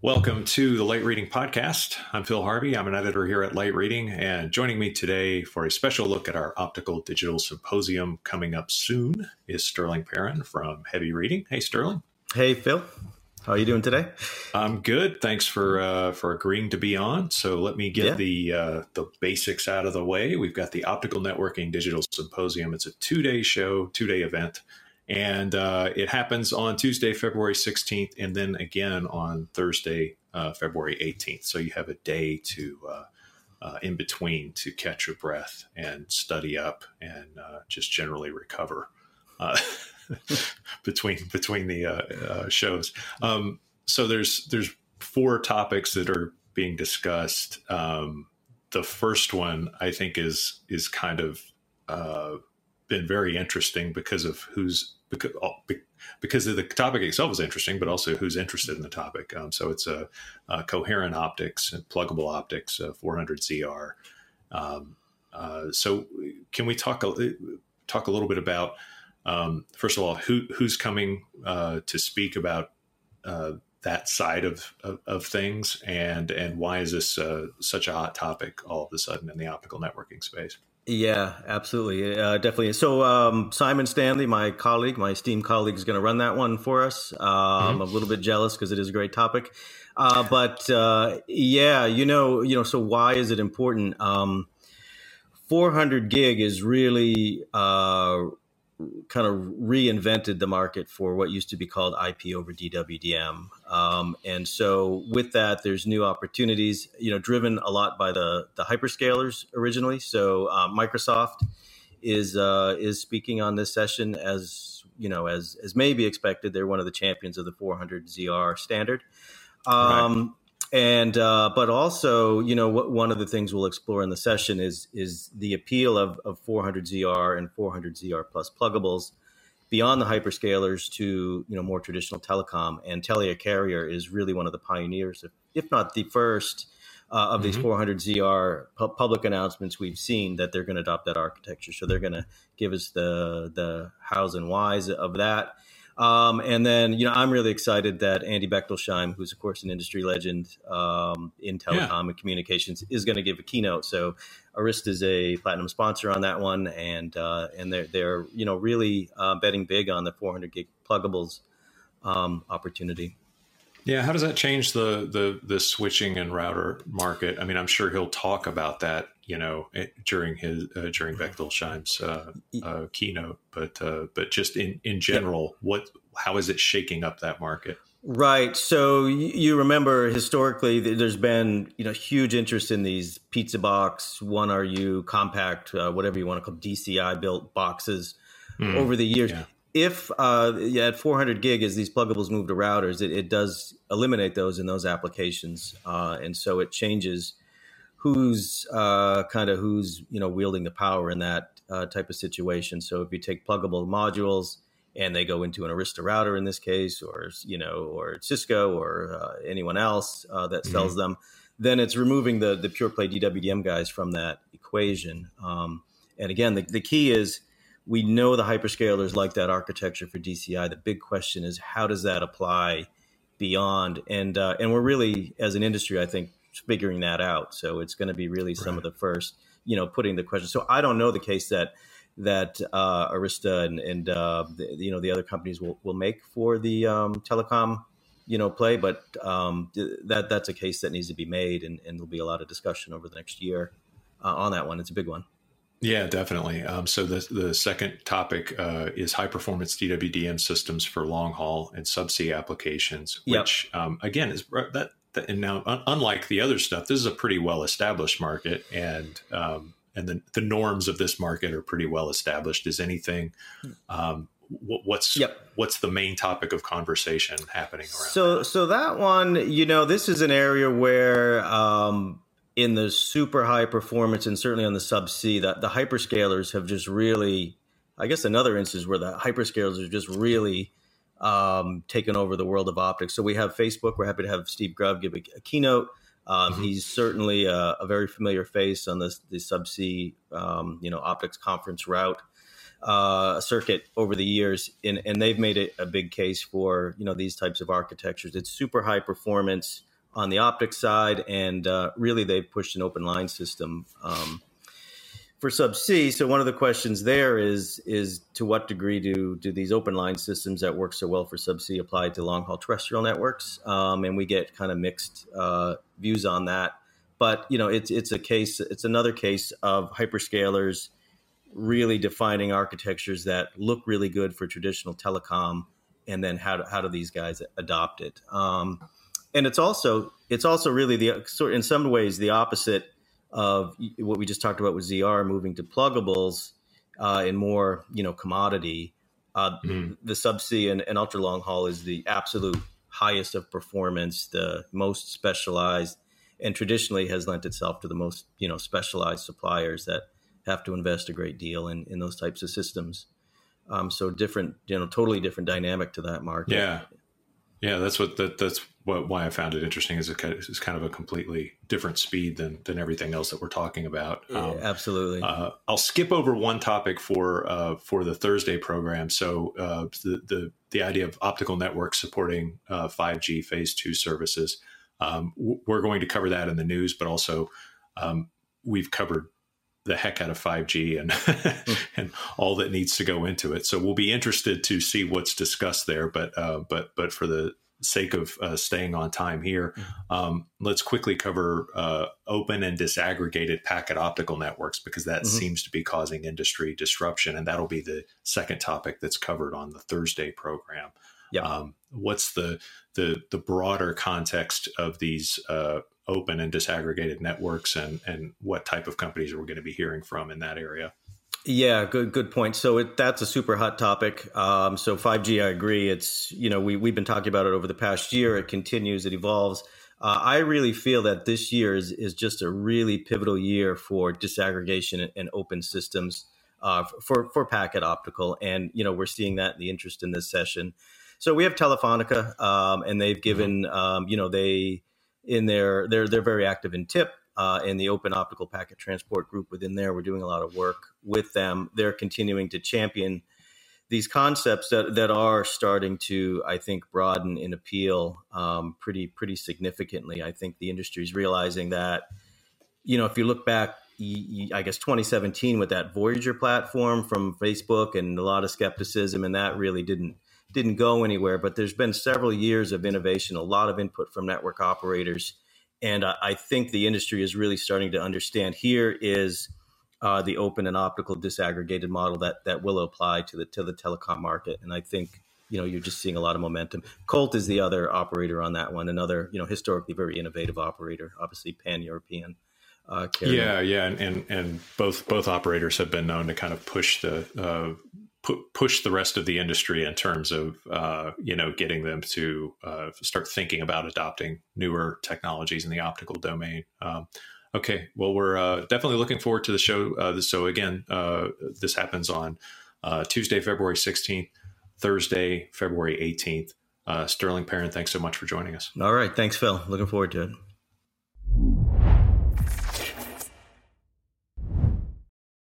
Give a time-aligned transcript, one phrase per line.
[0.00, 1.96] Welcome to the Light Reading Podcast.
[2.12, 2.76] I'm Phil Harvey.
[2.76, 6.28] I'm an editor here at Light Reading, and joining me today for a special look
[6.28, 11.46] at our Optical Digital Symposium coming up soon is Sterling Perrin from Heavy Reading.
[11.50, 12.04] Hey, Sterling.
[12.32, 12.84] Hey, Phil.
[13.42, 14.06] How are you doing today?
[14.54, 15.20] I'm good.
[15.20, 17.32] Thanks for uh, for agreeing to be on.
[17.32, 18.14] So let me get yeah.
[18.14, 20.36] the uh, the basics out of the way.
[20.36, 22.72] We've got the Optical Networking Digital Symposium.
[22.72, 24.60] It's a two day show, two day event
[25.08, 30.96] and uh, it happens on Tuesday, February 16th, and then again on Thursday, uh, February
[31.00, 31.44] 18th.
[31.44, 33.04] So you have a day to uh,
[33.60, 38.90] uh in between to catch your breath and study up and uh, just generally recover
[39.40, 39.58] uh,
[40.84, 42.92] between between the shows.
[43.22, 44.70] Um, so there's there's
[45.00, 47.60] four topics that are being discussed.
[47.70, 48.26] Um,
[48.72, 51.42] the first one I think is is kind of
[52.88, 55.32] been very interesting because of who's because
[56.20, 59.34] because the topic itself is interesting, but also who's interested in the topic.
[59.36, 60.08] Um, so it's a,
[60.48, 63.92] a, coherent optics and pluggable optics, 400ZR.
[64.52, 64.96] Um,
[65.32, 66.06] uh, so
[66.52, 67.34] can we talk a,
[67.86, 68.74] talk a little bit about
[69.26, 72.70] um, first of all who who's coming uh, to speak about
[73.24, 77.92] uh, that side of, of, of, things and and why is this uh, such a
[77.92, 80.58] hot topic all of a sudden in the optical networking space?
[80.88, 82.18] Yeah, absolutely.
[82.18, 82.72] Uh, definitely.
[82.72, 86.56] So, um, Simon Stanley, my colleague, my esteemed colleague, is going to run that one
[86.56, 87.12] for us.
[87.12, 87.68] Um, mm-hmm.
[87.68, 89.52] I'm a little bit jealous because it is a great topic.
[89.98, 92.62] Uh, but uh, yeah, you know, you know.
[92.62, 94.00] So why is it important?
[94.00, 94.46] Um,
[95.50, 98.24] 400 gig is really uh,
[99.08, 103.48] kind of reinvented the market for what used to be called IP over DWDM.
[103.68, 108.48] Um, and so with that, there's new opportunities, you know, driven a lot by the,
[108.56, 110.00] the hyperscalers originally.
[110.00, 111.46] So uh, Microsoft
[112.02, 116.52] is uh, is speaking on this session as you know as as may be expected.
[116.52, 119.02] They're one of the champions of the 400 ZR standard.
[119.66, 120.28] Um, right
[120.72, 124.16] and uh, but also you know what, one of the things we'll explore in the
[124.16, 129.12] session is is the appeal of, of 400zr and 400zr plus pluggables
[129.70, 132.78] beyond the hyperscalers to you know more traditional telecom.
[132.86, 136.66] And telia carrier is really one of the pioneers if, if not the first
[137.10, 137.50] uh, of mm-hmm.
[137.50, 141.72] these 400zr pu- public announcements we've seen that they're going to adopt that architecture.
[141.72, 142.26] So they're going to
[142.56, 145.54] give us the the hows and whys of that
[145.98, 149.70] um, and then, you know, I'm really excited that Andy Bechtolsheim, who's of course an
[149.70, 152.00] industry legend um, in telecom yeah.
[152.00, 153.84] and communications, is going to give a keynote.
[153.84, 154.14] So,
[154.54, 158.54] Arista is a platinum sponsor on that one, and uh, and they're they're you know
[158.54, 161.40] really uh, betting big on the 400 gig pluggables
[162.04, 163.16] um, opportunity.
[163.84, 167.40] Yeah, how does that change the the the switching and router market?
[167.40, 171.14] I mean, I'm sure he'll talk about that you know, eh, during his uh, during
[171.14, 173.38] Bechtolsheim's uh, uh, keynote.
[173.52, 177.78] But uh, but just in in general, what how is it shaking up that market?
[178.02, 178.56] Right.
[178.56, 184.48] So you remember historically, there's been you know huge interest in these pizza box, one
[184.48, 188.14] RU, compact, uh, whatever you want to call DCI built boxes
[188.58, 189.30] mm, over the years.
[189.30, 189.44] Yeah.
[189.74, 193.76] If uh, yeah, at 400 gig, as these pluggables move to routers, it, it does
[193.90, 197.34] eliminate those in those applications, and so it changes
[197.98, 202.16] who's uh, kind of who's you know wielding the power in that uh, type of
[202.16, 202.80] situation.
[202.80, 204.58] So if you take pluggable modules
[204.96, 208.76] and they go into an Arista router in this case, or you know, or Cisco
[208.76, 210.72] or uh, anyone else uh, that mm-hmm.
[210.72, 211.00] sells mm-hmm.
[211.00, 211.16] them,
[211.58, 215.30] then it's removing the the pure play DWDM guys from that equation.
[215.42, 215.82] Um,
[216.18, 217.40] and again, the, the key is
[217.86, 220.68] we know the hyperscalers like that architecture for DCI.
[220.68, 222.86] The big question is how does that apply
[223.38, 224.02] beyond?
[224.08, 226.30] And uh, and we're really as an industry, I think,
[226.66, 227.54] figuring that out.
[227.54, 228.76] So it's going to be really some right.
[228.78, 230.48] of the first, you know, putting the question.
[230.48, 231.74] So I don't know the case that
[232.18, 236.24] that uh, Arista and, and uh, the, you know the other companies will, will make
[236.24, 237.84] for the um, telecom
[238.26, 239.70] you know play, but um,
[240.04, 242.42] that that's a case that needs to be made, and, and there'll be a lot
[242.42, 243.72] of discussion over the next year
[244.22, 244.78] uh, on that one.
[244.80, 245.24] It's a big one.
[245.80, 246.62] Yeah, definitely.
[246.62, 251.72] Um, so the the second topic uh, is high performance DWDM systems for long haul
[251.74, 253.82] and subsea applications, which yep.
[253.82, 257.62] um, again is that and now unlike the other stuff this is a pretty well
[257.62, 262.66] established market and um, and the, the norms of this market are pretty well established
[262.66, 263.32] is anything
[263.88, 265.38] um, what's yep.
[265.56, 268.44] what's the main topic of conversation happening around so that?
[268.44, 272.20] so that one you know this is an area where um,
[272.56, 276.66] in the super high performance and certainly on the sub subsea that the hyperscalers have
[276.66, 277.56] just really
[277.98, 280.72] i guess another instance where the hyperscalers are just really
[281.20, 283.14] um, taken over the world of optics.
[283.14, 283.98] So we have Facebook.
[283.98, 285.88] We're happy to have Steve Grubb give a, a keynote.
[286.26, 286.62] Um, mm-hmm.
[286.62, 291.38] He's certainly a, a, very familiar face on this the subsea, um, you know, optics
[291.38, 292.20] conference route
[292.82, 297.04] uh, circuit over the years, and, and they've made it a big case for you
[297.04, 298.36] know these types of architectures.
[298.36, 299.82] It's super high performance,
[300.14, 304.42] on the optics side, and uh, really they've pushed an open line system um,
[305.38, 306.12] for subsea.
[306.12, 309.94] So one of the questions there is is to what degree do do these open
[309.94, 313.60] line systems that work so well for subsea apply to long haul terrestrial networks?
[313.64, 316.72] Um, and we get kind of mixed uh, views on that.
[317.18, 318.60] But you know, it's it's a case.
[318.60, 320.88] It's another case of hyperscalers
[321.54, 325.66] really defining architectures that look really good for traditional telecom,
[326.06, 328.20] and then how do, how do these guys adopt it?
[328.30, 328.80] Um,
[329.34, 332.86] and it's also it's also really the sort in some ways the opposite
[333.30, 336.52] of what we just talked about with ZR moving to pluggables
[336.98, 338.94] uh, and more you know commodity.
[339.34, 339.92] Uh, mm-hmm.
[340.02, 342.58] The subsea and, and ultra long haul is the absolute
[342.88, 345.98] highest of performance, the most specialized,
[346.40, 350.02] and traditionally has lent itself to the most you know specialized suppliers that
[350.46, 353.06] have to invest a great deal in in those types of systems.
[353.70, 356.54] Um, so different, you know, totally different dynamic to that market.
[356.54, 356.80] Yeah,
[357.60, 359.98] yeah, that's what that, that's what why I found it interesting.
[359.98, 363.86] Is it's kind of a completely different speed than than everything else that we're talking
[363.86, 364.24] about.
[364.30, 365.22] Um, absolutely.
[365.22, 369.10] Uh, I'll skip over one topic for uh, for the Thursday program.
[369.10, 373.94] So uh, the the the idea of optical networks supporting uh, five G Phase two
[373.94, 374.58] services.
[375.00, 377.50] Um, we're going to cover that in the news, but also
[377.96, 378.30] um,
[378.64, 379.26] we've covered
[379.84, 381.12] the heck out of 5G and
[381.96, 383.66] and all that needs to go into it.
[383.66, 386.08] So we'll be interested to see what's discussed there.
[386.08, 390.14] But uh, but but for the sake of uh, staying on time here, mm-hmm.
[390.14, 395.38] um, let's quickly cover uh, open and disaggregated packet optical networks because that mm-hmm.
[395.38, 399.70] seems to be causing industry disruption, and that'll be the second topic that's covered on
[399.70, 400.90] the Thursday program.
[401.32, 401.42] Yeah.
[401.42, 402.58] Um, what's the
[402.94, 408.86] the the broader context of these uh, open and disaggregated networks and and what type
[408.86, 410.92] of companies we're we going to be hearing from in that area.
[411.44, 412.56] Yeah good good point.
[412.56, 414.34] So it, that's a super hot topic.
[414.36, 415.88] Um, so 5g i agree.
[415.88, 418.36] It's you know we, we've been talking about it over the past year.
[418.36, 419.62] It continues it evolves.
[420.00, 424.12] Uh, i really feel that this year is, is just a really pivotal year for
[424.12, 426.26] disaggregation and, and open systems
[426.62, 428.36] uh, for for packet optical.
[428.40, 430.74] And you know we're seeing that in the interest in this session.
[431.18, 434.82] So we have telefonica um, and they've given um, you know they
[435.28, 439.28] in their they're they're very active in TIP uh, in the Open Optical Packet Transport
[439.28, 439.94] group within there.
[439.94, 441.70] We're doing a lot of work with them.
[441.74, 443.22] They're continuing to champion
[443.90, 449.36] these concepts that that are starting to, I think, broaden in appeal um, pretty pretty
[449.36, 450.22] significantly.
[450.22, 452.04] I think the industry is realizing that,
[452.82, 457.94] you know, if you look back, I guess 2017 with that Voyager platform from Facebook
[457.94, 460.16] and a lot of skepticism, and that really didn't
[460.52, 461.38] didn't go anywhere.
[461.38, 465.34] But there's been several years of innovation, a lot of input from network operators,
[465.82, 468.54] and I, I think the industry is really starting to understand.
[468.54, 469.48] Here is
[470.00, 473.72] uh, the open and optical disaggregated model that that will apply to the to the
[473.72, 476.82] telecom market, and I think you know you're just seeing a lot of momentum.
[477.06, 481.12] Colt is the other operator on that one, another you know historically very innovative operator,
[481.20, 482.36] obviously pan European.
[482.88, 486.64] Uh, yeah, yeah, and, and, and both both operators have been known to kind of
[486.64, 487.74] push the uh,
[488.28, 492.00] pu- push the rest of the industry in terms of uh, you know getting them
[492.02, 496.64] to uh, start thinking about adopting newer technologies in the optical domain.
[496.82, 497.08] Um,
[497.54, 499.94] okay, well, we're uh, definitely looking forward to the show.
[499.96, 501.28] Uh, so again, uh,
[501.60, 502.38] this happens on
[502.84, 504.28] uh, Tuesday, February sixteenth,
[504.78, 506.52] Thursday, February eighteenth.
[507.06, 508.70] Sterling Perrin, thanks so much for joining us.
[508.80, 509.62] All right, thanks, Phil.
[509.68, 510.30] Looking forward to it.